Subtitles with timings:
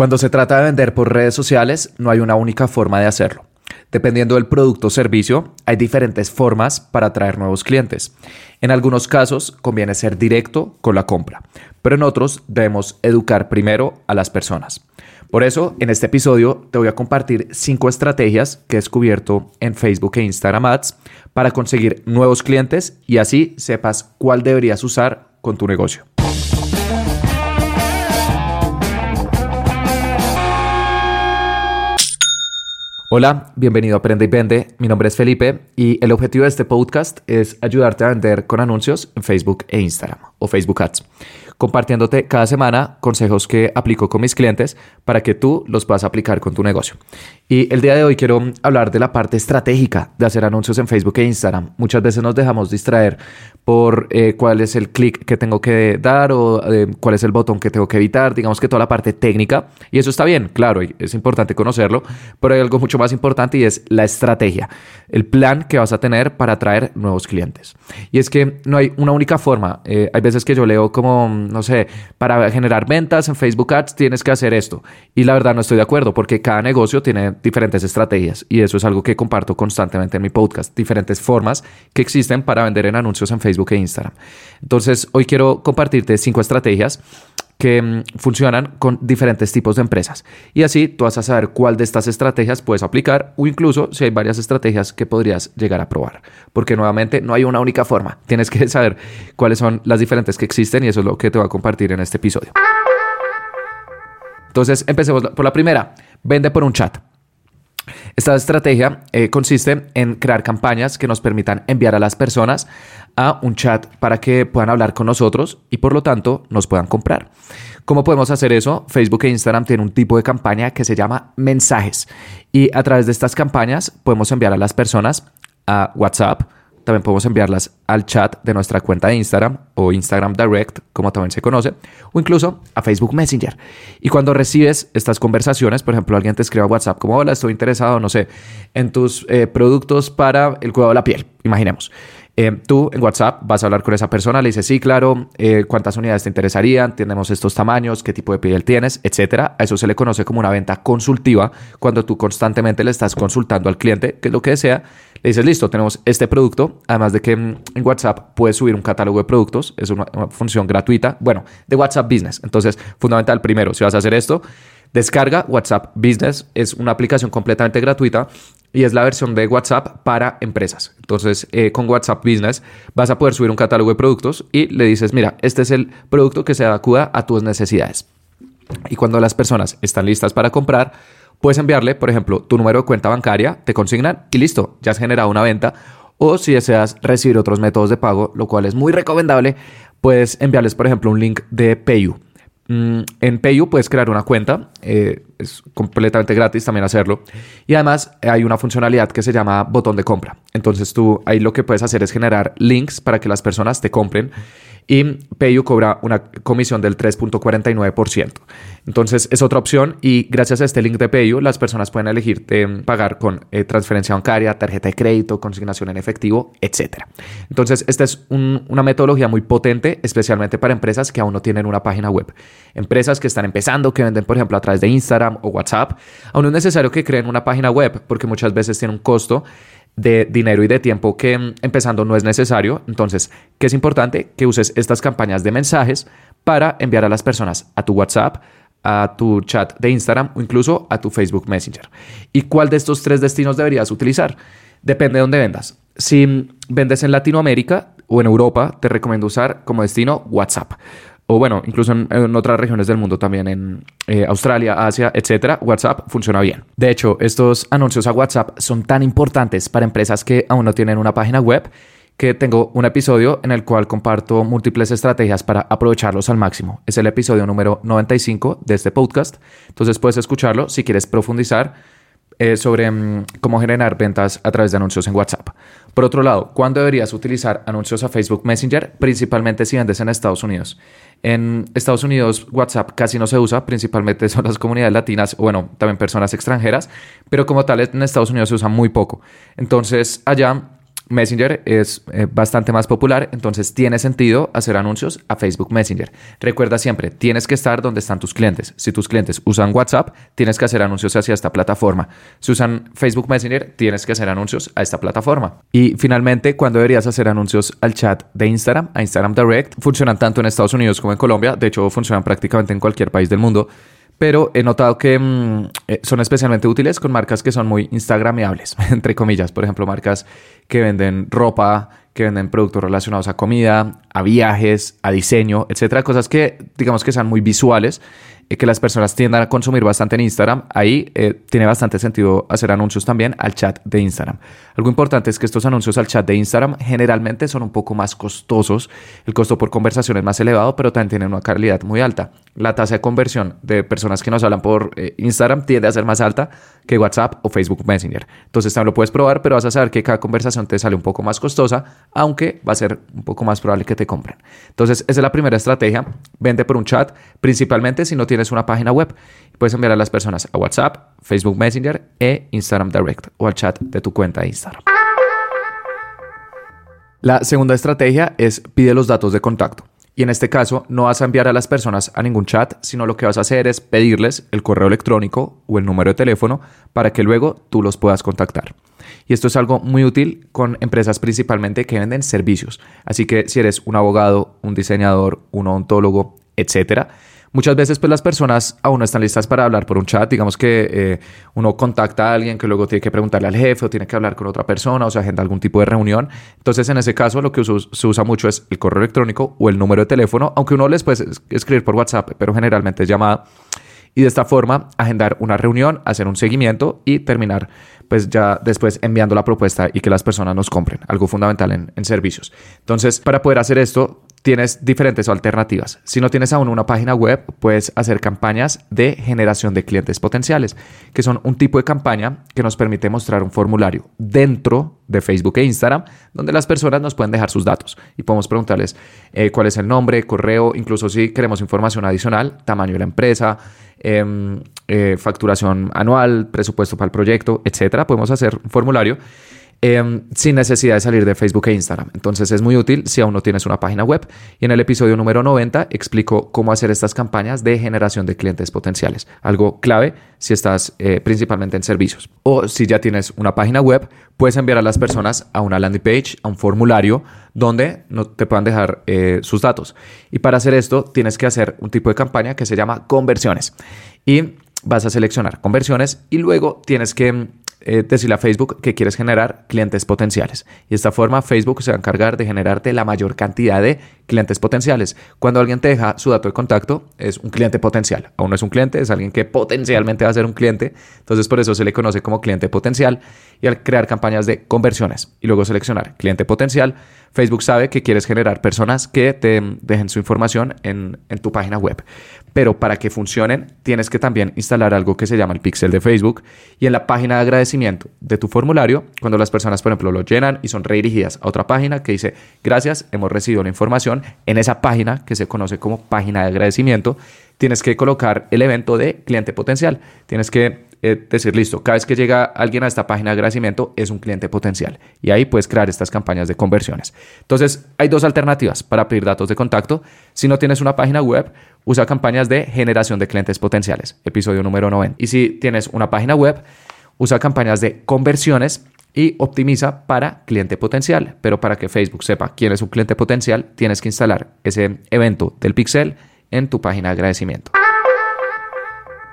[0.00, 3.44] Cuando se trata de vender por redes sociales, no hay una única forma de hacerlo.
[3.92, 8.14] Dependiendo del producto o servicio, hay diferentes formas para atraer nuevos clientes.
[8.62, 11.42] En algunos casos conviene ser directo con la compra,
[11.82, 14.82] pero en otros debemos educar primero a las personas.
[15.30, 19.74] Por eso, en este episodio te voy a compartir cinco estrategias que he descubierto en
[19.74, 20.96] Facebook e Instagram Ads
[21.34, 26.04] para conseguir nuevos clientes y así sepas cuál deberías usar con tu negocio.
[33.12, 34.68] Hola, bienvenido a Aprende y Vende.
[34.78, 38.60] Mi nombre es Felipe y el objetivo de este podcast es ayudarte a vender con
[38.60, 41.02] anuncios en Facebook e Instagram o Facebook Ads
[41.60, 46.40] compartiéndote cada semana consejos que aplico con mis clientes para que tú los puedas aplicar
[46.40, 46.96] con tu negocio.
[47.50, 50.88] Y el día de hoy quiero hablar de la parte estratégica de hacer anuncios en
[50.88, 51.74] Facebook e Instagram.
[51.76, 53.18] Muchas veces nos dejamos distraer
[53.64, 57.30] por eh, cuál es el clic que tengo que dar o eh, cuál es el
[57.30, 59.66] botón que tengo que evitar, digamos que toda la parte técnica.
[59.90, 62.02] Y eso está bien, claro, es importante conocerlo,
[62.40, 64.70] pero hay algo mucho más importante y es la estrategia,
[65.10, 67.76] el plan que vas a tener para atraer nuevos clientes.
[68.12, 69.82] Y es que no hay una única forma.
[69.84, 73.96] Eh, hay veces que yo leo como no sé, para generar ventas en Facebook Ads
[73.96, 74.82] tienes que hacer esto.
[75.14, 78.76] Y la verdad no estoy de acuerdo porque cada negocio tiene diferentes estrategias y eso
[78.76, 82.96] es algo que comparto constantemente en mi podcast, diferentes formas que existen para vender en
[82.96, 84.12] anuncios en Facebook e Instagram.
[84.62, 87.00] Entonces, hoy quiero compartirte cinco estrategias
[87.60, 90.24] que mm, funcionan con diferentes tipos de empresas.
[90.54, 94.04] Y así tú vas a saber cuál de estas estrategias puedes aplicar o incluso si
[94.04, 96.22] hay varias estrategias que podrías llegar a probar.
[96.52, 98.18] Porque nuevamente no hay una única forma.
[98.26, 98.96] Tienes que saber
[99.36, 101.92] cuáles son las diferentes que existen y eso es lo que te voy a compartir
[101.92, 102.50] en este episodio.
[104.48, 105.94] Entonces, empecemos por la primera.
[106.22, 107.09] Vende por un chat.
[108.20, 112.66] Esta estrategia eh, consiste en crear campañas que nos permitan enviar a las personas
[113.16, 116.86] a un chat para que puedan hablar con nosotros y por lo tanto nos puedan
[116.86, 117.30] comprar.
[117.86, 118.84] ¿Cómo podemos hacer eso?
[118.90, 122.08] Facebook e Instagram tienen un tipo de campaña que se llama mensajes
[122.52, 125.24] y a través de estas campañas podemos enviar a las personas
[125.66, 126.42] a WhatsApp,
[126.84, 131.30] también podemos enviarlas al chat de nuestra cuenta de Instagram o Instagram Direct, como también
[131.30, 131.74] se conoce,
[132.12, 133.56] o incluso a Facebook Messenger.
[134.00, 137.52] Y cuando recibes estas conversaciones, por ejemplo, alguien te escribe a WhatsApp como, hola, estoy
[137.52, 138.28] interesado, no sé,
[138.74, 141.90] en tus eh, productos para el cuidado de la piel, imaginemos.
[142.36, 145.64] Eh, tú en WhatsApp vas a hablar con esa persona, le dices, sí, claro, eh,
[145.66, 149.56] cuántas unidades te interesarían, tenemos estos tamaños, qué tipo de piel tienes, etcétera.
[149.58, 153.68] A eso se le conoce como una venta consultiva, cuando tú constantemente le estás consultando
[153.68, 154.82] al cliente qué es lo que desea.
[155.22, 159.18] Le dices, listo, tenemos este producto, además de que en WhatsApp puedes subir un catálogo
[159.18, 162.40] de productos, es una función gratuita, bueno, de WhatsApp Business.
[162.42, 164.40] Entonces, fundamental, primero, si vas a hacer esto,
[164.92, 168.28] Descarga WhatsApp Business, es una aplicación completamente gratuita
[168.72, 170.94] y es la versión de WhatsApp para empresas.
[170.98, 172.62] Entonces, eh, con WhatsApp Business
[172.94, 175.90] vas a poder subir un catálogo de productos y le dices, mira, este es el
[176.08, 178.06] producto que se adecua a tus necesidades.
[178.88, 180.92] Y cuando las personas están listas para comprar,
[181.40, 184.98] puedes enviarle, por ejemplo, tu número de cuenta bancaria, te consignan y listo, ya has
[184.98, 185.74] generado una venta.
[186.18, 189.56] O si deseas recibir otros métodos de pago, lo cual es muy recomendable,
[190.00, 192.16] puedes enviarles, por ejemplo, un link de Payu.
[192.68, 197.22] Mm, en Payu puedes crear una cuenta, eh, es completamente gratis también hacerlo.
[197.66, 200.36] Y además hay una funcionalidad que se llama botón de compra.
[200.52, 203.90] Entonces tú ahí lo que puedes hacer es generar links para que las personas te
[203.90, 204.30] compren
[204.90, 208.32] y Payu cobra una comisión del 3.49%.
[208.88, 212.44] Entonces es otra opción y gracias a este link de Payu las personas pueden elegir
[212.84, 217.04] pagar con eh, transferencia bancaria, tarjeta de crédito, consignación en efectivo, etc.
[217.48, 221.84] Entonces esta es una metodología muy potente, especialmente para empresas que aún no tienen una
[221.84, 222.34] página web.
[222.74, 226.00] Empresas que están empezando, que venden por ejemplo a través de Instagram o WhatsApp,
[226.32, 229.44] aún no es necesario que creen una página web porque muchas veces tiene un costo
[230.00, 232.82] de dinero y de tiempo que mm, empezando no es necesario.
[232.86, 234.32] Entonces, ¿qué es importante?
[234.36, 236.06] Que uses estas campañas de mensajes
[236.44, 238.42] para enviar a las personas a tu WhatsApp,
[238.82, 241.90] a tu chat de Instagram o incluso a tu Facebook Messenger.
[242.32, 244.36] ¿Y cuál de estos tres destinos deberías utilizar?
[244.82, 245.78] Depende de dónde vendas.
[245.96, 250.72] Si mm, vendes en Latinoamérica o en Europa, te recomiendo usar como destino WhatsApp
[251.32, 256.00] o bueno, incluso en, otras regiones del mundo también, en eh, Australia, Asia, etcétera, WhatsApp
[256.08, 256.64] funciona bien.
[256.76, 260.98] De hecho, estos anuncios a WhatsApp son tan importantes para empresas que aún no tienen
[260.98, 261.70] una página web
[262.16, 266.82] que tengo un episodio en el cual comparto múltiples estrategias para aprovecharlos al máximo.
[266.84, 269.36] Es el episodio número 95 de este podcast.
[269.68, 271.74] Entonces puedes escucharlo si quieres profundizar
[272.40, 275.50] eh, sobre mm, cómo generar ventas a través de anuncios en WhatsApp.
[275.92, 278.94] Por otro lado, ¿cuándo deberías utilizar anuncios a Facebook Messenger?
[278.98, 280.78] Principalmente si vendes en Estados Unidos.
[281.22, 285.68] En Estados Unidos WhatsApp casi no se usa, principalmente son las comunidades latinas, o bueno,
[285.76, 286.88] también personas extranjeras,
[287.28, 289.20] pero como tal en Estados Unidos se usa muy poco.
[289.58, 290.79] Entonces allá
[291.10, 296.10] Messenger es eh, bastante más popular, entonces tiene sentido hacer anuncios a Facebook Messenger.
[296.40, 298.72] Recuerda siempre, tienes que estar donde están tus clientes.
[298.76, 302.08] Si tus clientes usan WhatsApp, tienes que hacer anuncios hacia esta plataforma.
[302.38, 305.62] Si usan Facebook Messenger, tienes que hacer anuncios a esta plataforma.
[305.72, 310.40] Y finalmente, cuando deberías hacer anuncios al chat de Instagram, a Instagram Direct, funcionan tanto
[310.40, 313.68] en Estados Unidos como en Colombia, de hecho funcionan prácticamente en cualquier país del mundo
[314.20, 318.76] pero he notado que mm, eh, son especialmente útiles con marcas que son muy instagrameables,
[318.90, 320.26] entre comillas, por ejemplo, marcas
[320.68, 326.28] que venden ropa, que venden productos relacionados a comida, a viajes, a diseño, etcétera, cosas
[326.28, 328.02] que digamos que sean muy visuales
[328.56, 332.72] que las personas tiendan a consumir bastante en Instagram, ahí eh, tiene bastante sentido hacer
[332.72, 334.38] anuncios también al chat de Instagram.
[334.74, 338.16] Algo importante es que estos anuncios al chat de Instagram generalmente son un poco más
[338.16, 338.90] costosos.
[339.24, 342.32] El costo por conversación es más elevado, pero también tienen una calidad muy alta.
[342.56, 346.04] La tasa de conversión de personas que nos hablan por eh, Instagram tiende a ser
[346.04, 346.50] más alta
[346.86, 348.26] que WhatsApp o Facebook Messenger.
[348.46, 351.02] Entonces también lo puedes probar, pero vas a saber que cada conversación te sale un
[351.02, 354.38] poco más costosa, aunque va a ser un poco más probable que te compren.
[354.70, 356.04] Entonces esa es la primera estrategia.
[356.40, 359.14] Vende por un chat, principalmente si no tienes una página web.
[359.58, 363.78] Puedes enviar a las personas a WhatsApp, Facebook Messenger e Instagram Direct o al chat
[363.80, 364.82] de tu cuenta de Instagram.
[367.20, 369.84] La segunda estrategia es pide los datos de contacto.
[370.16, 373.06] Y en este caso no vas a enviar a las personas a ningún chat, sino
[373.06, 376.60] lo que vas a hacer es pedirles el correo electrónico o el número de teléfono
[376.92, 378.74] para que luego tú los puedas contactar.
[379.26, 382.80] Y esto es algo muy útil con empresas principalmente que venden servicios.
[383.04, 387.08] Así que si eres un abogado, un diseñador, un odontólogo, etcétera,
[387.52, 390.56] Muchas veces pues las personas aún no están listas para hablar por un chat, digamos
[390.56, 391.20] que eh,
[391.54, 394.36] uno contacta a alguien que luego tiene que preguntarle al jefe o tiene que hablar
[394.36, 396.28] con otra persona o se agenda algún tipo de reunión.
[396.58, 399.78] Entonces en ese caso lo que se usa mucho es el correo electrónico o el
[399.78, 403.44] número de teléfono, aunque uno les puede escribir por WhatsApp, pero generalmente es llamada.
[404.14, 407.68] Y de esta forma agendar una reunión, hacer un seguimiento y terminar
[408.08, 411.92] pues ya después enviando la propuesta y que las personas nos compren, algo fundamental en,
[411.94, 412.52] en servicios.
[412.80, 416.00] Entonces, para poder hacer esto, tienes diferentes alternativas.
[416.04, 420.76] Si no tienes aún una página web, puedes hacer campañas de generación de clientes potenciales,
[421.12, 425.58] que son un tipo de campaña que nos permite mostrar un formulario dentro de Facebook
[425.58, 428.96] e Instagram, donde las personas nos pueden dejar sus datos y podemos preguntarles
[429.32, 433.58] eh, cuál es el nombre, correo, incluso si queremos información adicional, tamaño de la empresa,
[433.98, 438.06] em, eh, facturación anual, presupuesto para el proyecto, etcétera.
[438.06, 439.18] Podemos hacer un formulario
[439.82, 442.10] Em, sin necesidad de salir de Facebook e Instagram.
[442.12, 444.28] Entonces es muy útil si aún no tienes una página web.
[444.58, 448.70] Y en el episodio número 90 explico cómo hacer estas campañas de generación de clientes
[448.70, 449.26] potenciales.
[449.40, 452.28] Algo clave si estás eh, principalmente en servicios.
[452.42, 456.02] O si ya tienes una página web, puedes enviar a las personas a una landing
[456.02, 457.22] page, a un formulario
[457.54, 459.96] donde no te puedan dejar eh, sus datos.
[460.30, 463.72] Y para hacer esto tienes que hacer un tipo de campaña que se llama conversiones.
[464.26, 467.48] Y vas a seleccionar conversiones y luego tienes que
[467.82, 470.66] eh, decirle a Facebook que quieres generar clientes potenciales.
[470.86, 473.98] Y de esta forma Facebook se va a encargar de generarte la mayor cantidad de
[474.26, 475.16] clientes potenciales.
[475.38, 478.32] Cuando alguien te deja su dato de contacto, es un cliente potencial.
[478.36, 480.92] Aún no es un cliente, es alguien que potencialmente va a ser un cliente.
[481.20, 483.20] Entonces por eso se le conoce como cliente potencial.
[483.62, 486.96] Y al crear campañas de conversiones y luego seleccionar cliente potencial,
[487.32, 491.78] Facebook sabe que quieres generar personas que te dejen su información en, en tu página
[491.78, 492.02] web.
[492.52, 496.00] Pero para que funcionen, tienes que también instalar algo que se llama el pixel de
[496.00, 496.42] Facebook.
[496.80, 500.22] Y en la página de agradecimiento de tu formulario, cuando las personas, por ejemplo, lo
[500.22, 502.34] llenan y son redirigidas a otra página que dice,
[502.64, 507.16] gracias, hemos recibido la información, en esa página que se conoce como página de agradecimiento,
[507.58, 510.00] tienes que colocar el evento de cliente potencial.
[510.26, 513.94] Tienes que eh, decir, listo, cada vez que llega alguien a esta página de agradecimiento
[513.96, 514.98] es un cliente potencial.
[515.22, 517.14] Y ahí puedes crear estas campañas de conversiones.
[517.40, 520.02] Entonces, hay dos alternativas para pedir datos de contacto.
[520.34, 521.52] Si no tienes una página web,
[521.84, 525.16] usa campañas de generación de clientes potenciales, episodio número 90.
[525.18, 526.62] Y si tienes una página web,
[527.16, 531.36] usa campañas de conversiones y optimiza para cliente potencial.
[531.40, 535.56] Pero para que Facebook sepa quién es un cliente potencial, tienes que instalar ese evento
[535.60, 536.16] del pixel
[536.50, 537.72] en tu página de agradecimiento.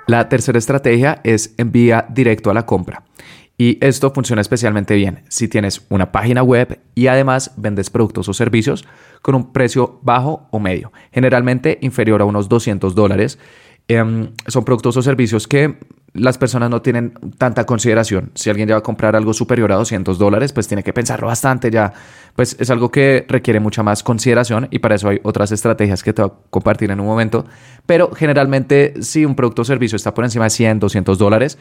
[0.07, 3.03] La tercera estrategia es envía directo a la compra.
[3.57, 8.33] Y esto funciona especialmente bien si tienes una página web y además vendes productos o
[8.33, 8.85] servicios
[9.21, 13.37] con un precio bajo o medio, generalmente inferior a unos 200 dólares.
[13.89, 15.77] Em, son productos o servicios que
[16.17, 18.31] las personas no tienen tanta consideración.
[18.35, 21.27] Si alguien ya va a comprar algo superior a 200 dólares, pues tiene que pensarlo
[21.27, 21.93] bastante ya.
[22.35, 26.13] Pues es algo que requiere mucha más consideración y para eso hay otras estrategias que
[26.13, 27.45] te voy a compartir en un momento.
[27.85, 31.57] Pero generalmente si un producto o servicio está por encima de 100, 200 dólares,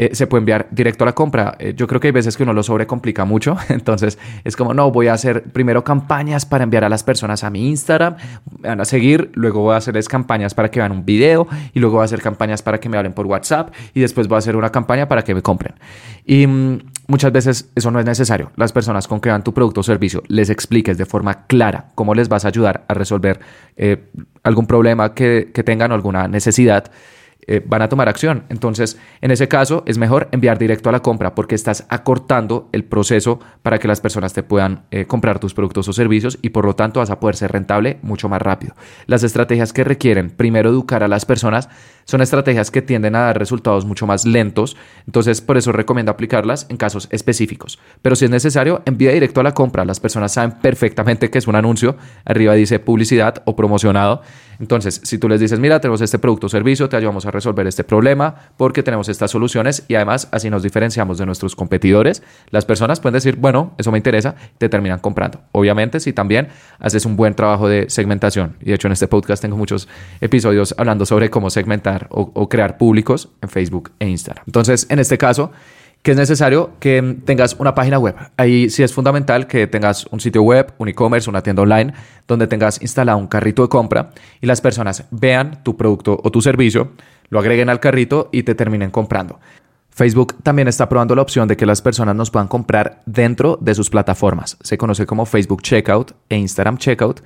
[0.00, 1.56] eh, se puede enviar directo a la compra.
[1.58, 4.90] Eh, yo creo que hay veces que uno lo sobrecomplica mucho, entonces es como, no,
[4.90, 8.16] voy a hacer primero campañas para enviar a las personas a mi Instagram,
[8.62, 11.80] me van a seguir, luego voy a hacerles campañas para que vean un video y
[11.80, 14.38] luego voy a hacer campañas para que me hablen por WhatsApp y después voy a
[14.38, 15.74] hacer una campaña para que me compren.
[16.24, 16.78] Y mm,
[17.08, 18.52] muchas veces eso no es necesario.
[18.56, 22.14] Las personas con que van tu producto o servicio les expliques de forma clara cómo
[22.14, 23.40] les vas a ayudar a resolver
[23.76, 24.08] eh,
[24.44, 26.90] algún problema que, que tengan o alguna necesidad
[27.46, 28.44] eh, van a tomar acción.
[28.48, 32.84] Entonces, en ese caso, es mejor enviar directo a la compra porque estás acortando el
[32.84, 36.64] proceso para que las personas te puedan eh, comprar tus productos o servicios y por
[36.64, 38.74] lo tanto vas a poder ser rentable mucho más rápido.
[39.06, 41.68] Las estrategias que requieren primero educar a las personas
[42.04, 46.66] son estrategias que tienden a dar resultados mucho más lentos, entonces por eso recomiendo aplicarlas
[46.68, 47.78] en casos específicos.
[48.02, 49.84] Pero si es necesario, envía directo a la compra.
[49.84, 54.22] Las personas saben perfectamente que es un anuncio, arriba dice publicidad o promocionado.
[54.60, 57.66] Entonces, si tú les dices, mira, tenemos este producto o servicio, te ayudamos a resolver
[57.66, 62.64] este problema porque tenemos estas soluciones y además así nos diferenciamos de nuestros competidores, las
[62.64, 65.40] personas pueden decir, bueno, eso me interesa, te terminan comprando.
[65.52, 66.48] Obviamente, si también
[66.78, 69.88] haces un buen trabajo de segmentación, y de hecho en este podcast tengo muchos
[70.20, 74.44] episodios hablando sobre cómo segmentar o, crear públicos en Facebook e Instagram.
[74.46, 75.52] Entonces, en este caso,
[76.02, 78.16] que es necesario que tengas una página web.
[78.36, 81.92] Ahí sí es fundamental que tengas un sitio web, un e-commerce, una tienda online,
[82.26, 86.40] donde tengas instalado un carrito de compra y las personas vean tu producto o tu
[86.40, 86.92] servicio,
[87.28, 89.38] lo agreguen al carrito y te terminen comprando.
[89.90, 93.74] Facebook también está probando la opción de que las personas nos puedan comprar dentro de
[93.74, 94.56] sus plataformas.
[94.62, 97.20] Se conoce como Facebook Checkout e Instagram Checkout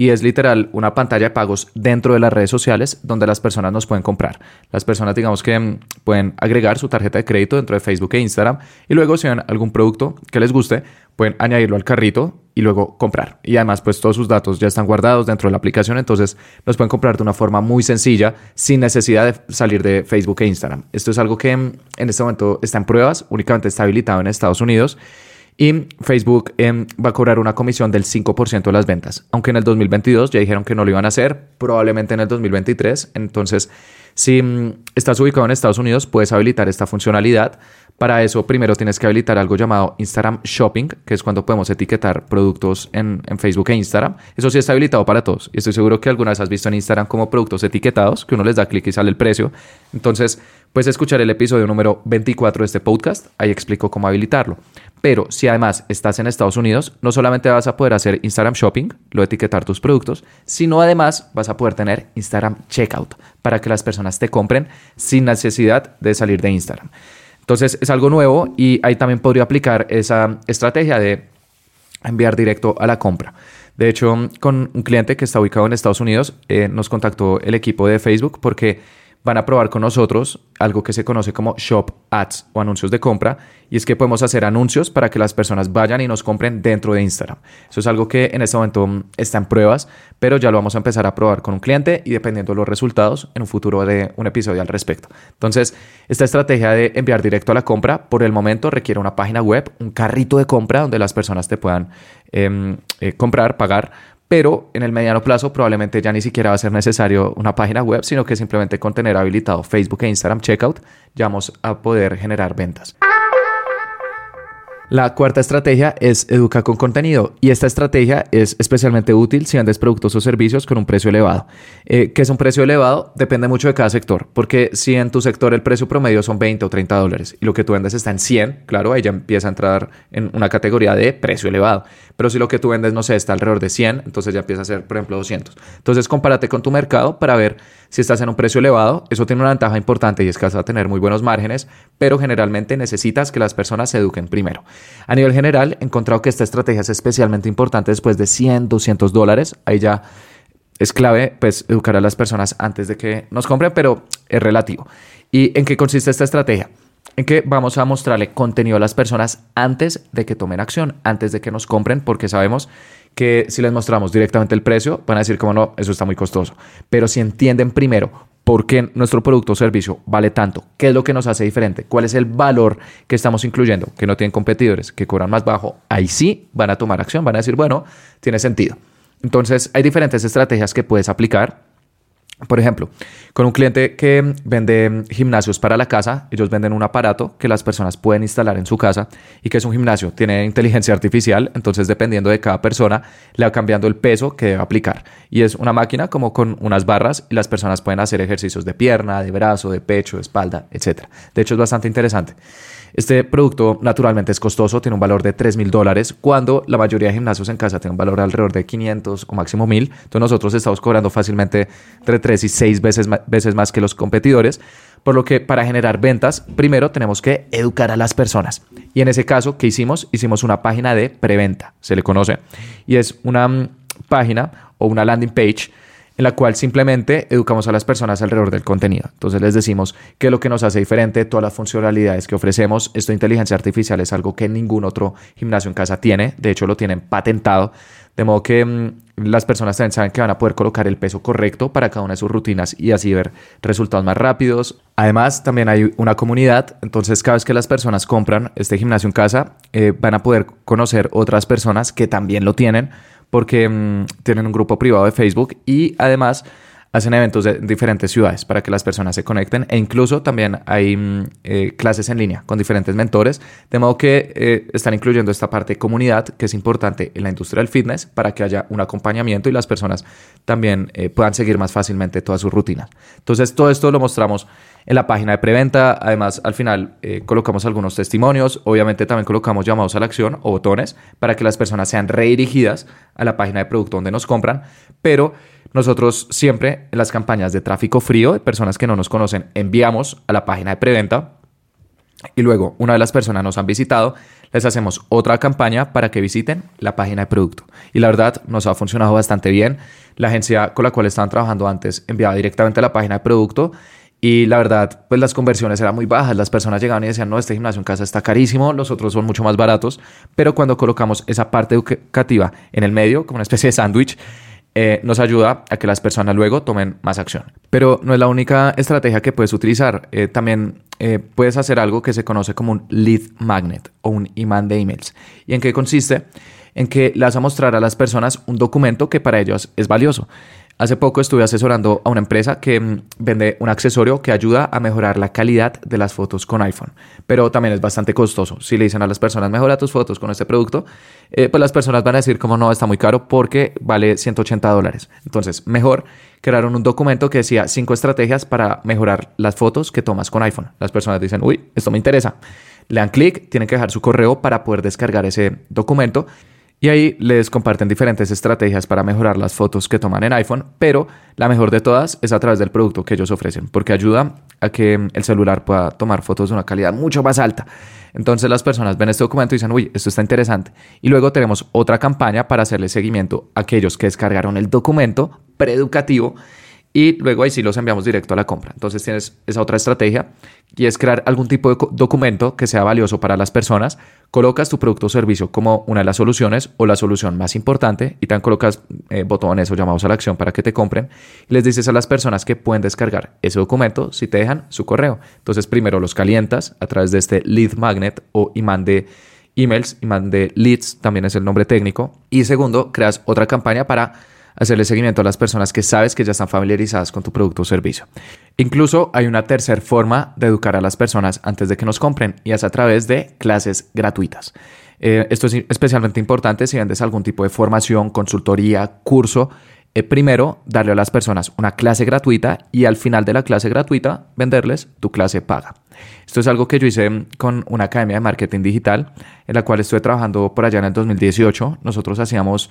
[0.00, 3.70] y es literal una pantalla de pagos dentro de las redes sociales donde las personas
[3.70, 4.40] nos pueden comprar.
[4.72, 8.18] Las personas, digamos que mm, pueden agregar su tarjeta de crédito dentro de Facebook e
[8.20, 10.84] Instagram y luego si ven algún producto que les guste,
[11.16, 13.40] pueden añadirlo al carrito y luego comprar.
[13.42, 16.78] Y además, pues todos sus datos ya están guardados dentro de la aplicación, entonces los
[16.78, 20.84] pueden comprar de una forma muy sencilla, sin necesidad de salir de Facebook e Instagram.
[20.94, 24.28] Esto es algo que mm, en este momento está en pruebas, únicamente está habilitado en
[24.28, 24.96] Estados Unidos
[25.60, 29.26] y Facebook em, va a cobrar una comisión del 5% de las ventas.
[29.30, 32.28] Aunque en el 2022 ya dijeron que no lo iban a hacer, probablemente en el
[32.28, 33.10] 2023.
[33.12, 33.68] Entonces,
[34.14, 37.60] si mm, estás ubicado en Estados Unidos, puedes habilitar esta funcionalidad.
[38.00, 42.24] Para eso, primero tienes que habilitar algo llamado Instagram Shopping, que es cuando podemos etiquetar
[42.24, 44.16] productos en, Facebook e Instagram.
[44.34, 45.50] Eso sí está habilitado para todos.
[45.52, 48.42] Y estoy seguro que alguna vez has visto en Instagram como productos etiquetados, que uno
[48.42, 49.52] les da clic y sale el precio.
[49.92, 50.40] Entonces,
[50.72, 53.26] puedes escuchar el episodio número 24 de este podcast.
[53.36, 54.56] Ahí explico cómo habilitarlo.
[55.02, 58.94] Pero si además estás en Estados Unidos, no solamente vas a poder hacer Instagram Shopping,
[59.10, 63.82] lo etiquetar tus productos, sino además vas a poder tener Instagram Checkout para que las
[63.82, 66.88] personas te compren sin necesidad de salir de Instagram.
[67.40, 71.24] Entonces es algo nuevo y ahí también podría aplicar esa estrategia de
[72.04, 73.34] enviar directo a la compra.
[73.76, 77.54] De hecho, con un cliente que está ubicado en Estados Unidos, eh, nos contactó el
[77.54, 78.80] equipo de Facebook porque
[79.22, 83.00] van a probar con nosotros algo que se conoce como Shop Ads o anuncios de
[83.00, 86.60] compra y es que podemos hacer anuncios para que las personas vayan y nos compren
[86.62, 87.38] dentro de Instagram.
[87.68, 90.74] Eso es algo que en este momento mm, está en pruebas, pero ya lo vamos
[90.74, 93.84] a empezar a probar con un cliente y dependiendo de los resultados, en un futuro
[93.84, 95.08] de un episodio al respecto.
[95.32, 95.74] Entonces,
[96.08, 99.70] esta estrategia de enviar directo a la compra por el momento requiere una página web,
[99.78, 101.90] un carrito de compra donde las personas te puedan
[102.32, 103.92] em, eh, comprar, pagar
[104.30, 107.82] pero en el mediano plazo probablemente ya ni siquiera va a ser necesario una página
[107.82, 110.78] web, sino que simplemente con tener habilitado Facebook e Instagram Checkout
[111.16, 112.94] ya vamos a poder generar ventas.
[114.90, 119.78] La cuarta estrategia es educar con contenido y esta estrategia es especialmente útil si vendes
[119.78, 121.46] productos o servicios con un precio elevado.
[121.84, 123.12] Eh, ¿Qué es un precio elevado?
[123.14, 126.64] Depende mucho de cada sector, porque si en tu sector el precio promedio son 20
[126.64, 129.46] o 30 dólares y lo que tú vendes está en 100, claro, ahí ya empieza
[129.46, 131.84] a entrar en una categoría de precio elevado.
[132.16, 134.62] Pero si lo que tú vendes, no sé, está alrededor de 100, entonces ya empieza
[134.62, 135.56] a ser, por ejemplo, 200.
[135.76, 137.58] Entonces compárate con tu mercado para ver
[137.90, 139.04] si estás en un precio elevado.
[139.10, 141.68] Eso tiene una ventaja importante y es que vas a tener muy buenos márgenes,
[141.98, 144.64] pero generalmente necesitas que las personas se eduquen primero.
[145.06, 149.12] A nivel general, he encontrado que esta estrategia es especialmente importante después de 100, 200
[149.12, 149.56] dólares.
[149.64, 150.02] Ahí ya
[150.78, 154.86] es clave pues educar a las personas antes de que nos compren, pero es relativo.
[155.30, 156.70] ¿Y en qué consiste esta estrategia?
[157.16, 161.32] En que vamos a mostrarle contenido a las personas antes de que tomen acción, antes
[161.32, 162.68] de que nos compren, porque sabemos
[163.14, 166.16] que si les mostramos directamente el precio, van a decir como no, eso está muy
[166.16, 166.54] costoso.
[166.88, 171.04] Pero si entienden primero por qué nuestro producto o servicio vale tanto, qué es lo
[171.04, 174.90] que nos hace diferente, cuál es el valor que estamos incluyendo, que no tienen competidores,
[174.90, 177.84] que cobran más bajo, ahí sí van a tomar acción, van a decir, bueno,
[178.18, 178.76] tiene sentido.
[179.22, 181.62] Entonces hay diferentes estrategias que puedes aplicar
[182.48, 182.88] por ejemplo,
[183.32, 187.62] con un cliente que vende gimnasios para la casa, ellos venden un aparato que las
[187.62, 189.08] personas pueden instalar en su casa
[189.42, 193.02] y que es un gimnasio, tiene inteligencia artificial, entonces dependiendo de cada persona
[193.34, 195.04] le va cambiando el peso que debe aplicar.
[195.28, 198.74] Y es una máquina como con unas barras y las personas pueden hacer ejercicios de
[198.74, 201.02] pierna, de brazo, de pecho, de espalda, etc.
[201.34, 202.34] De hecho es bastante interesante.
[202.94, 207.08] Este producto naturalmente es costoso, tiene un valor de 3 mil dólares, cuando la mayoría
[207.08, 209.84] de gimnasios en casa tiene un valor alrededor de 500 o máximo 1000.
[209.84, 211.68] Entonces nosotros estamos cobrando fácilmente
[211.98, 214.60] entre tres y seis veces, veces más que los competidores.
[215.02, 218.62] Por lo que para generar ventas, primero tenemos que educar a las personas.
[218.92, 220.08] Y en ese caso, ¿qué hicimos?
[220.12, 222.38] Hicimos una página de preventa, se le conoce.
[222.86, 223.68] Y es una mm,
[224.08, 225.70] página o una landing page
[226.20, 229.08] en la cual simplemente educamos a las personas alrededor del contenido.
[229.14, 232.90] Entonces les decimos qué es lo que nos hace diferente, todas las funcionalidades que ofrecemos.
[232.92, 236.66] Esto de inteligencia artificial es algo que ningún otro gimnasio en casa tiene, de hecho
[236.66, 237.72] lo tienen patentado,
[238.18, 241.22] de modo que mm, las personas también saben que van a poder colocar el peso
[241.22, 244.78] correcto para cada una de sus rutinas y así ver resultados más rápidos.
[244.96, 249.12] Además, también hay una comunidad, entonces cada vez que las personas compran este gimnasio en
[249.12, 252.90] casa, eh, van a poder conocer otras personas que también lo tienen
[253.30, 256.44] porque mm, tienen un grupo privado de Facebook y además
[256.92, 260.96] hacen eventos de diferentes ciudades para que las personas se conecten e incluso también hay
[260.96, 265.48] mm, eh, clases en línea con diferentes mentores, de modo que eh, están incluyendo esta
[265.48, 268.80] parte de comunidad que es importante en la industria del fitness para que haya un
[268.80, 270.04] acompañamiento y las personas
[270.44, 272.90] también eh, puedan seguir más fácilmente todas sus rutinas.
[273.18, 274.48] Entonces todo esto lo mostramos
[274.86, 279.94] en la página de preventa, además al final colocamos algunos testimonios, obviamente también colocamos llamados
[279.94, 283.66] a la acción o botones para que las personas sean redirigidas a la página de
[283.66, 284.62] producto donde nos compran,
[285.02, 285.34] pero
[285.72, 290.22] nosotros siempre en las campañas de tráfico frío, de personas que no nos conocen, enviamos
[290.26, 291.36] a la página de preventa
[292.34, 294.14] y luego una de las personas nos han visitado,
[294.52, 297.64] les hacemos otra campaña para que visiten la página de producto.
[297.92, 299.78] Y la verdad nos ha funcionado bastante bien.
[300.16, 303.72] La agencia con la cual estaban trabajando antes enviaba directamente a la página de producto
[304.20, 306.36] y la verdad, pues las conversiones eran muy bajas.
[306.36, 309.24] Las personas llegaban y decían, no, este gimnasio en casa está carísimo, los otros son
[309.24, 309.98] mucho más baratos.
[310.34, 314.18] Pero cuando colocamos esa parte educativa en el medio, como una especie de sándwich,
[314.74, 317.44] eh, nos ayuda a que las personas luego tomen más acción.
[317.70, 320.08] Pero no es la única estrategia que puedes utilizar.
[320.12, 324.30] Eh, también eh, puedes hacer algo que se conoce como un lead magnet o un
[324.36, 325.14] imán de emails.
[325.46, 326.22] ¿Y en qué consiste?
[326.74, 329.88] En que le vas a mostrar a las personas un documento que para ellos es
[329.88, 330.28] valioso.
[330.80, 334.80] Hace poco estuve asesorando a una empresa que mm, vende un accesorio que ayuda a
[334.80, 336.94] mejorar la calidad de las fotos con iPhone,
[337.26, 338.58] pero también es bastante costoso.
[338.62, 340.86] Si le dicen a las personas, mejora tus fotos con este producto,
[341.32, 344.70] eh, pues las personas van a decir como no, está muy caro porque vale 180
[344.70, 345.10] dólares.
[345.26, 346.04] Entonces, mejor
[346.40, 350.70] crearon un documento que decía cinco estrategias para mejorar las fotos que tomas con iPhone.
[350.80, 352.36] Las personas dicen, uy, esto me interesa.
[352.88, 356.26] Le dan clic, tienen que dejar su correo para poder descargar ese documento
[356.80, 361.06] y ahí les comparten diferentes estrategias para mejorar las fotos que toman en iPhone, pero
[361.36, 364.70] la mejor de todas es a través del producto que ellos ofrecen, porque ayuda a
[364.70, 367.66] que el celular pueda tomar fotos de una calidad mucho más alta.
[368.14, 370.72] Entonces las personas ven este documento y dicen, uy, esto está interesante.
[371.02, 376.34] Y luego tenemos otra campaña para hacerle seguimiento a aquellos que descargaron el documento preeducativo
[376.92, 378.72] y luego ahí sí los enviamos directo a la compra.
[378.74, 380.30] Entonces tienes esa otra estrategia
[380.76, 383.98] y es crear algún tipo de documento que sea valioso para las personas.
[384.32, 388.16] Colocas tu producto o servicio como una de las soluciones o la solución más importante
[388.20, 391.10] y también colocas eh, botones o llamados a la acción para que te compren.
[391.48, 394.84] Y les dices a las personas que pueden descargar ese documento si te dejan su
[394.84, 395.20] correo.
[395.38, 399.06] Entonces primero los calientas a través de este lead magnet o imán de
[399.54, 402.18] emails, imán de leads, también es el nombre técnico.
[402.30, 404.14] Y segundo, creas otra campaña para
[404.60, 407.64] hacerle seguimiento a las personas que sabes que ya están familiarizadas con tu producto o
[407.64, 408.06] servicio.
[408.56, 412.36] Incluso hay una tercera forma de educar a las personas antes de que nos compren
[412.44, 414.52] y es a través de clases gratuitas.
[415.00, 419.48] Eh, esto es especialmente importante si vendes algún tipo de formación, consultoría, curso.
[419.94, 423.70] Eh, primero, darle a las personas una clase gratuita y al final de la clase
[423.70, 425.74] gratuita venderles tu clase paga.
[426.26, 429.12] Esto es algo que yo hice con una academia de marketing digital
[429.46, 431.78] en la cual estuve trabajando por allá en el 2018.
[431.82, 432.70] Nosotros hacíamos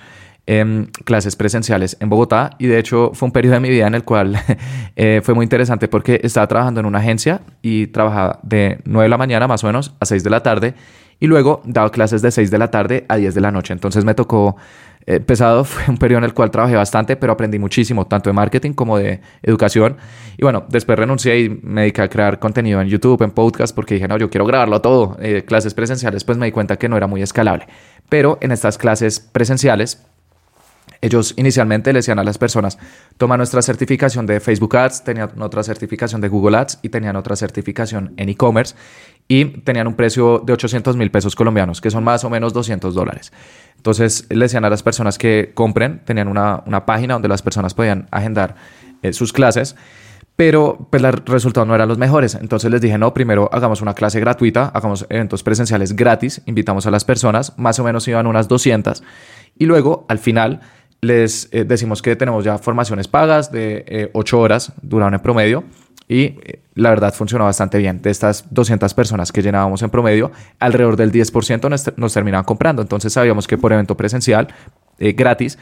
[0.52, 3.94] Em, clases presenciales en Bogotá y de hecho fue un periodo de mi vida en
[3.94, 4.36] el cual
[4.96, 9.10] eh, fue muy interesante porque estaba trabajando en una agencia y trabajaba de 9 de
[9.10, 10.74] la mañana más o menos a 6 de la tarde
[11.20, 13.74] y luego daba clases de 6 de la tarde a 10 de la noche.
[13.74, 14.56] Entonces me tocó
[15.10, 18.34] eh, pesado, fue un periodo en el cual trabajé bastante, pero aprendí muchísimo, tanto de
[18.34, 19.98] marketing como de educación.
[20.38, 23.96] Y bueno, después renuncié y me dediqué a crear contenido en YouTube, en podcast, porque
[23.96, 25.18] dije, no, yo quiero grabarlo todo.
[25.20, 27.68] Eh, clases presenciales, pues me di cuenta que no era muy escalable.
[28.08, 30.06] Pero en estas clases presenciales
[31.02, 32.78] ellos inicialmente le decían a las personas,
[33.18, 37.36] toma nuestra certificación de Facebook Ads, tenían otra certificación de Google Ads y tenían otra
[37.36, 38.76] certificación en e-commerce
[39.28, 42.94] y tenían un precio de 800 mil pesos colombianos, que son más o menos 200
[42.94, 43.32] dólares.
[43.78, 48.08] Entonces le decían a las personas que compren, tenían una, página donde las personas podían
[48.12, 48.56] agendar
[49.02, 49.76] eh, sus clases
[50.40, 52.34] pero pues los resultados no eran los mejores.
[52.36, 56.92] Entonces les dije, no, primero hagamos una clase gratuita, hagamos eventos presenciales gratis, invitamos a
[56.92, 59.04] las personas, más o menos iban unas 200,
[59.58, 60.62] y luego al final
[61.02, 65.64] les eh, decimos que tenemos ya formaciones pagas de 8 eh, horas, duraron en promedio,
[66.08, 68.02] y eh, la verdad funcionó bastante bien.
[68.02, 72.82] De estas 200 personas que llenábamos en promedio, alrededor del 10% nos, nos terminaban comprando.
[72.82, 74.48] Entonces sabíamos que por evento presencial,
[74.98, 75.58] gratis,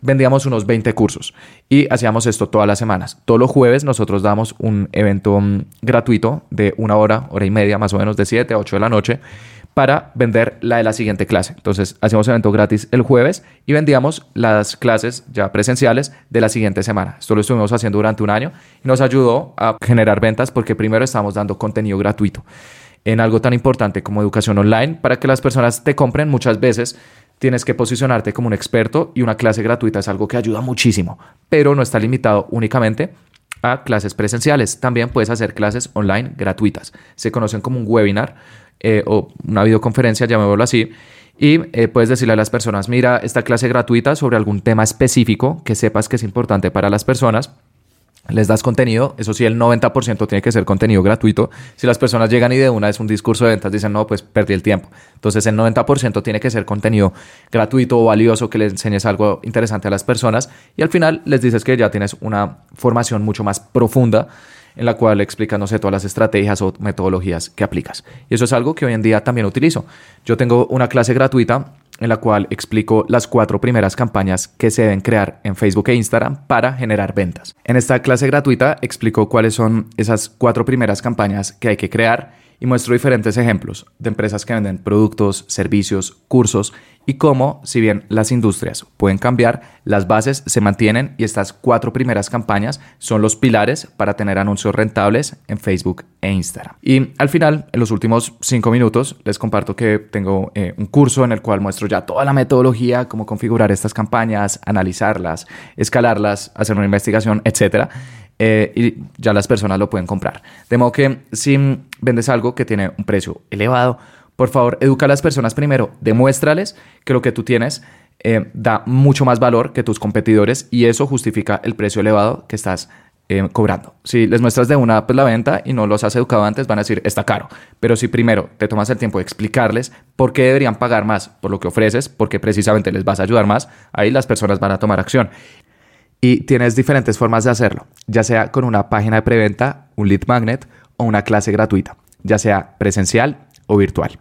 [0.00, 1.32] vendíamos unos 20 cursos
[1.68, 3.18] y hacíamos esto todas las semanas.
[3.24, 7.78] Todos los jueves nosotros damos un evento mm, gratuito de una hora, hora y media
[7.78, 9.20] más o menos, de 7 a 8 de la noche
[9.74, 11.52] para vender la de la siguiente clase.
[11.56, 16.82] Entonces, hacíamos evento gratis el jueves y vendíamos las clases ya presenciales de la siguiente
[16.82, 17.16] semana.
[17.18, 18.52] Esto lo estuvimos haciendo durante un año
[18.84, 22.44] y nos ayudó a generar ventas porque primero estamos dando contenido gratuito
[23.04, 26.98] en algo tan importante como educación online para que las personas te compren muchas veces.
[27.38, 31.18] Tienes que posicionarte como un experto y una clase gratuita es algo que ayuda muchísimo,
[31.48, 33.12] pero no está limitado únicamente
[33.60, 34.78] a clases presenciales.
[34.78, 36.92] También puedes hacer clases online gratuitas.
[37.16, 38.36] Se conocen como un webinar
[38.84, 40.90] eh, o una videoconferencia, llamémoslo así,
[41.38, 45.62] y eh, puedes decirle a las personas, mira, esta clase gratuita sobre algún tema específico
[45.64, 47.50] que sepas que es importante para las personas.
[48.28, 51.50] Les das contenido, eso sí, el 90% tiene que ser contenido gratuito.
[51.76, 54.20] Si las personas llegan y de una es un discurso de ventas, dicen, no, pues
[54.20, 54.90] perdí el tiempo.
[55.14, 57.14] Entonces, el 90% tiene que ser contenido
[57.50, 60.50] gratuito o valioso, que les enseñes algo interesante a las personas.
[60.76, 64.28] Y al final les dices que ya tienes una formación mucho más profunda
[64.76, 68.04] en la cual explica, no sé, todas las estrategias o metodologías que aplicas.
[68.28, 69.84] Y eso es algo que hoy en día también utilizo.
[70.24, 74.82] Yo tengo una clase gratuita en la cual explico las cuatro primeras campañas que se
[74.82, 77.54] deben crear en Facebook e Instagram para generar ventas.
[77.64, 82.34] En esta clase gratuita explico cuáles son esas cuatro primeras campañas que hay que crear
[82.60, 86.72] y muestro diferentes ejemplos de empresas que venden productos, servicios, cursos
[87.06, 91.92] y cómo, si bien las industrias pueden cambiar, las bases se mantienen y estas cuatro
[91.92, 96.76] primeras campañas son los pilares para tener anuncios rentables en Facebook e Instagram.
[96.80, 101.24] Y al final, en los últimos cinco minutos, les comparto que tengo eh, un curso
[101.24, 106.76] en el cual muestro ya toda la metodología, cómo configurar estas campañas, analizarlas, escalarlas, hacer
[106.76, 107.90] una investigación, etcétera
[108.38, 110.42] eh, y ya las personas lo pueden comprar.
[110.68, 113.98] De modo que si vendes algo que tiene un precio elevado,
[114.36, 117.82] por favor, educa a las personas primero, demuéstrales que lo que tú tienes
[118.22, 122.56] eh, da mucho más valor que tus competidores y eso justifica el precio elevado que
[122.56, 122.88] estás
[123.28, 123.94] eh, cobrando.
[124.04, 126.78] Si les muestras de una pues, la venta y no los has educado antes, van
[126.78, 127.48] a decir, está caro.
[127.80, 131.50] Pero si primero te tomas el tiempo de explicarles por qué deberían pagar más por
[131.50, 134.78] lo que ofreces, porque precisamente les vas a ayudar más, ahí las personas van a
[134.78, 135.30] tomar acción.
[136.24, 140.22] Y tienes diferentes formas de hacerlo, ya sea con una página de preventa, un lead
[140.26, 144.18] magnet o una clase gratuita, ya sea presencial o virtual.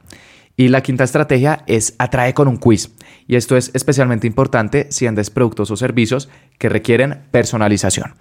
[0.57, 2.93] Y la quinta estrategia es atrae con un quiz.
[3.25, 8.15] Y esto es especialmente importante si vendes productos o servicios que requieren personalización.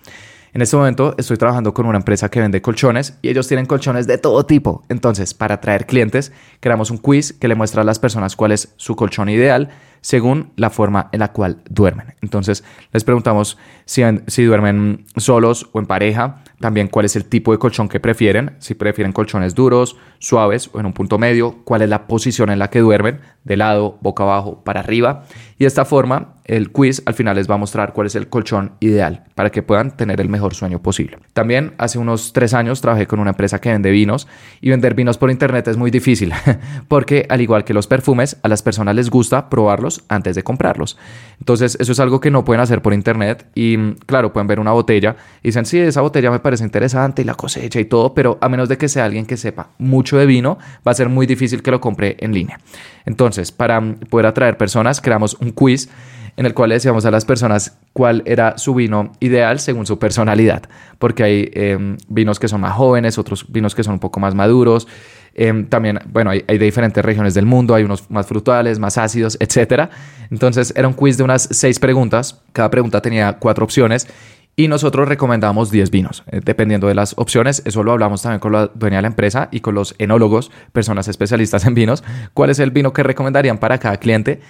[0.55, 4.07] En este momento estoy trabajando con una empresa que vende colchones y ellos tienen colchones
[4.07, 4.85] de todo tipo.
[4.91, 8.75] Entonces, para atraer clientes, creamos un quiz que le muestra a las personas cuál es
[8.77, 9.71] su colchón ideal
[10.03, 12.15] según la forma en la cual duermen.
[12.21, 12.63] Entonces,
[12.93, 14.03] les preguntamos si,
[14.45, 18.75] duermen solos o en pareja, también cuál es el tipo de colchón que prefieren, si
[18.75, 22.69] prefieren colchones duros, suaves o en un punto medio, cuál es la posición en la
[22.69, 25.25] que duermen, de lado, boca abajo, para arriba.
[25.57, 28.29] Y de esta forma, el quiz al final les va a mostrar cuál es el
[28.29, 31.19] colchón ideal para que puedan tener el mejor sueño posible.
[31.33, 34.27] También hace unos tres años trabajé con una empresa que vende vinos
[34.61, 36.33] y vender vinos por internet es muy difícil
[36.89, 40.97] porque al igual que los perfumes, a las personas les gusta probarlos antes de comprarlos.
[41.39, 44.73] Entonces eso es algo que no pueden hacer por internet y claro, pueden ver una
[44.73, 48.39] botella y dicen, sí, esa botella me parece interesante y la cosecha y todo, pero
[48.41, 51.27] a menos de que sea alguien que sepa mucho de vino, va a ser muy
[51.27, 52.61] difícil que lo compre en línea.
[53.05, 55.89] Entonces, para poder atraer personas, creamos un quiz
[56.37, 59.99] en el cual le decíamos a las personas cuál era su vino ideal según su
[59.99, 60.63] personalidad,
[60.99, 64.35] porque hay em, vinos que son más jóvenes, otros vinos que son un poco más
[64.35, 64.89] maduros.
[65.35, 69.37] Em, también, bueno, hay, de diferentes regiones del mundo, hay unos más frutales, más ácidos,
[69.41, 69.91] etc.
[70.31, 74.09] Entonces era un quiz de unas seis preguntas, cada pregunta tenía cuatro opciones
[74.55, 77.63] y nosotros recomendamos 10 vinos, eh, dependiendo de las opciones.
[77.65, 81.09] Eso lo hablamos también con la dueña de la empresa y con los enólogos, personas
[81.09, 84.41] especialistas en vinos, cuál es el vino que recomendarían para cada cliente.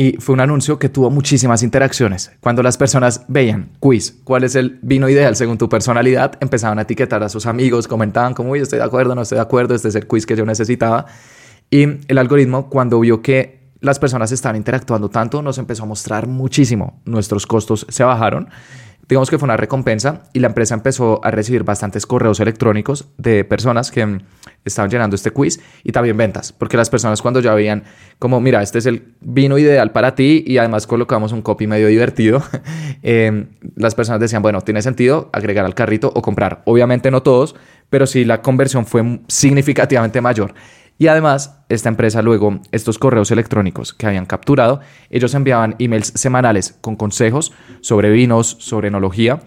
[0.00, 2.32] Y fue un anuncio que tuvo muchísimas interacciones.
[2.40, 6.82] Cuando las personas veían, quiz, cuál es el vino ideal según tu personalidad, empezaban a
[6.82, 9.88] etiquetar a sus amigos, comentaban como, uy, estoy de acuerdo, no estoy de acuerdo, este
[9.88, 11.04] es el quiz que yo necesitaba.
[11.70, 16.26] Y el algoritmo, cuando vio que las personas estaban interactuando tanto, nos empezó a mostrar
[16.26, 17.02] muchísimo.
[17.04, 18.48] Nuestros costos se bajaron
[19.10, 23.44] digamos que fue una recompensa y la empresa empezó a recibir bastantes correos electrónicos de
[23.44, 24.20] personas que mm,
[24.64, 27.82] estaban llenando este quiz y también ventas, porque las personas cuando ya veían
[28.20, 31.88] como, mira, este es el vino ideal para ti y además colocamos un copy medio
[31.88, 32.42] divertido,
[33.02, 36.62] em, las personas decían, bueno, tiene sentido agregar al carrito o comprar.
[36.64, 37.56] Obviamente no todos,
[37.90, 40.54] pero sí la conversión fue significativamente mayor.
[41.00, 46.76] Y además, esta empresa luego, estos correos electrónicos que habían capturado, ellos enviaban emails semanales
[46.82, 49.40] con consejos sobre vinos, sobre enología.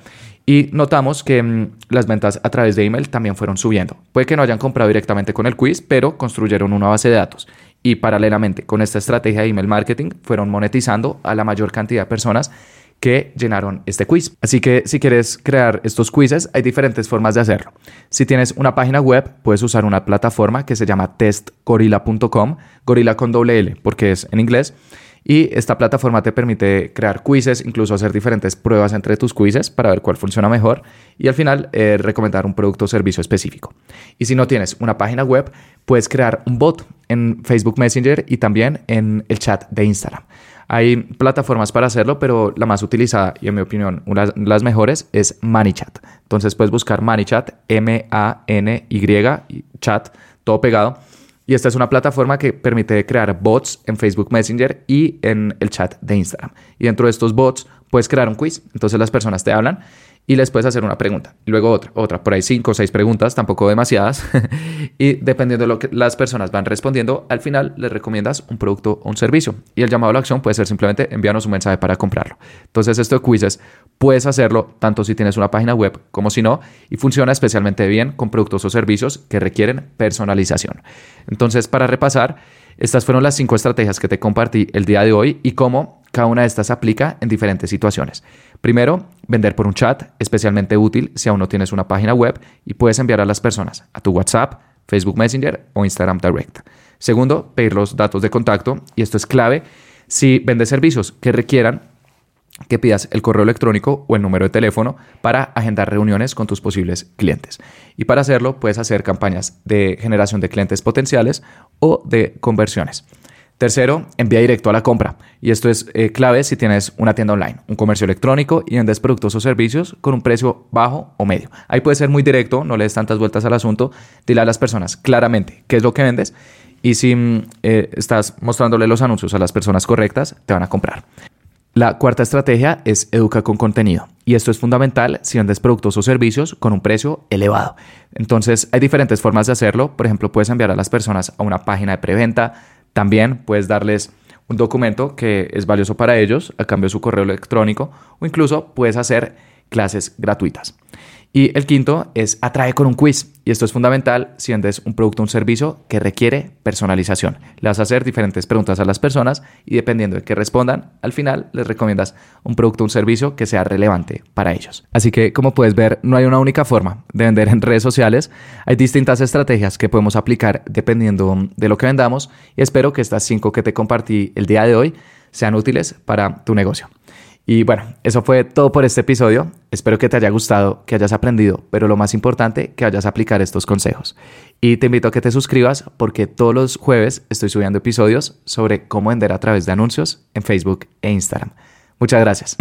[0.48, 3.98] Y notamos que mm, las ventas a través de email también fueron subiendo.
[4.14, 7.48] Puede que no hayan comprado directamente con el quiz, pero construyeron una base de datos.
[7.84, 12.10] Y paralelamente con esta estrategia de email marketing, fueron monetizando a la mayor cantidad de
[12.10, 12.50] personas
[13.04, 14.38] que llenaron este quiz.
[14.40, 17.74] Así que si quieres crear estos quizzes, hay diferentes formas de hacerlo.
[18.10, 23.34] Si tienes una página web, puedes usar una plataforma que se llama testgorilla.com, gorila con
[23.34, 24.74] doble L, porque es en inglés.
[25.22, 29.90] Y esta plataforma te permite crear quizzes, incluso hacer diferentes pruebas entre tus quizzes para
[29.90, 30.84] ver cuál funciona mejor
[31.18, 33.74] y al final eh, recomendar un producto o servicio específico.
[34.18, 35.52] Y si no tienes una página web,
[35.84, 40.24] puedes crear un bot en Facebook Messenger y también en el chat de Instagram.
[40.68, 44.64] Hay plataformas para hacerlo, pero la más utilizada y en mi opinión una de las
[44.64, 46.00] mejores es ManyChat.
[46.24, 50.10] Entonces puedes buscar ManyChat, M-A-N-Y, chat,
[50.44, 50.98] todo pegado.
[51.46, 55.70] Y esta es una plataforma que permite crear bots en Facebook Messenger y en el
[55.70, 56.52] chat de Instagram.
[56.80, 58.62] Y dentro de estos bots puedes crear un quiz.
[58.74, 59.80] Entonces las personas te hablan
[60.26, 61.36] y les puedes hacer una pregunta.
[61.46, 64.24] Y luego otra, otra, por ahí cinco o seis preguntas, tampoco demasiadas.
[64.98, 69.02] y dependiendo de lo que las personas van respondiendo, al final les recomiendas un producto
[69.04, 69.56] o un servicio.
[69.76, 72.38] Y el llamado a la acción puede ser simplemente enviarnos un mensaje para comprarlo.
[72.66, 73.60] Entonces, esto de quizzes
[73.98, 78.14] puedes hacerlo tanto si tienes una página web como si no, y funciona especialmente bien
[78.14, 80.84] con productos o servicios que requieren personalización.
[81.28, 82.38] Entonces, para repasar,
[82.78, 86.28] estas fueron las cinco estrategias que te compartí el día de hoy y cómo cada
[86.28, 88.24] una de estas aplica en diferentes situaciones.
[88.64, 92.76] Primero, vender por un chat, especialmente útil si aún no tienes una página web y
[92.76, 96.60] puedes enviar a las personas a tu WhatsApp, Facebook Messenger o Instagram Direct.
[96.98, 99.64] Segundo, pedir los datos de contacto y esto es clave
[100.08, 101.90] si vendes servicios que requieran
[102.70, 106.62] que pidas el correo electrónico o el número de teléfono para agendar reuniones con tus
[106.62, 107.60] posibles clientes.
[107.98, 111.44] Y para hacerlo puedes hacer campañas de generación de clientes potenciales
[111.80, 113.04] o de conversiones.
[113.58, 115.18] Tercero, envía directo a la compra.
[115.40, 119.00] Y esto es eh, clave si tienes una tienda online, un comercio electrónico y vendes
[119.00, 121.50] productos o servicios con un precio bajo o medio.
[121.68, 123.92] Ahí puede ser muy directo, no le des tantas vueltas al asunto.
[124.26, 126.34] Dile a las personas claramente qué es lo que vendes
[126.84, 130.70] y si mm, eh, estás mostrándole los anuncios a las personas correctas, te van a
[130.70, 131.06] comprar.
[131.74, 134.08] La cuarta estrategia es educa con contenido.
[134.26, 137.76] Y esto es fundamental si vendes productos o servicios con un precio elevado.
[138.14, 139.98] Entonces, hay diferentes formas de hacerlo.
[139.98, 142.54] Por ejemplo, puedes enviar a las personas a una página de preventa,
[142.94, 144.12] también puedes darles
[144.48, 148.74] un documento que es valioso para ellos a cambio de su correo electrónico o incluso
[148.74, 149.36] puedes hacer
[149.70, 150.76] clases gratuitas.
[151.36, 153.34] Y el quinto es atrae con un quiz.
[153.44, 157.40] Y esto es fundamental si vendes un producto o un servicio que requiere personalización.
[157.60, 161.12] Le vas a hacer diferentes preguntas a las personas y dependiendo de qué respondan, al
[161.12, 164.86] final les recomiendas un producto o un servicio que sea relevante para ellos.
[164.94, 168.30] Así que como puedes ver, no hay una única forma de vender en redes sociales.
[168.68, 173.24] Hay distintas estrategias que podemos aplicar dependiendo de lo que vendamos y espero que estas
[173.24, 174.94] cinco que te compartí el día de hoy
[175.32, 176.90] sean útiles para tu negocio.
[177.46, 179.52] Y bueno, eso fue todo por este episodio.
[179.70, 183.10] Espero que te haya gustado, que hayas aprendido, pero lo más importante, que vayas a
[183.10, 184.16] aplicar estos consejos.
[184.62, 188.88] Y te invito a que te suscribas porque todos los jueves estoy subiendo episodios sobre
[188.88, 191.52] cómo vender a través de anuncios en Facebook e Instagram.
[192.00, 192.58] Muchas gracias.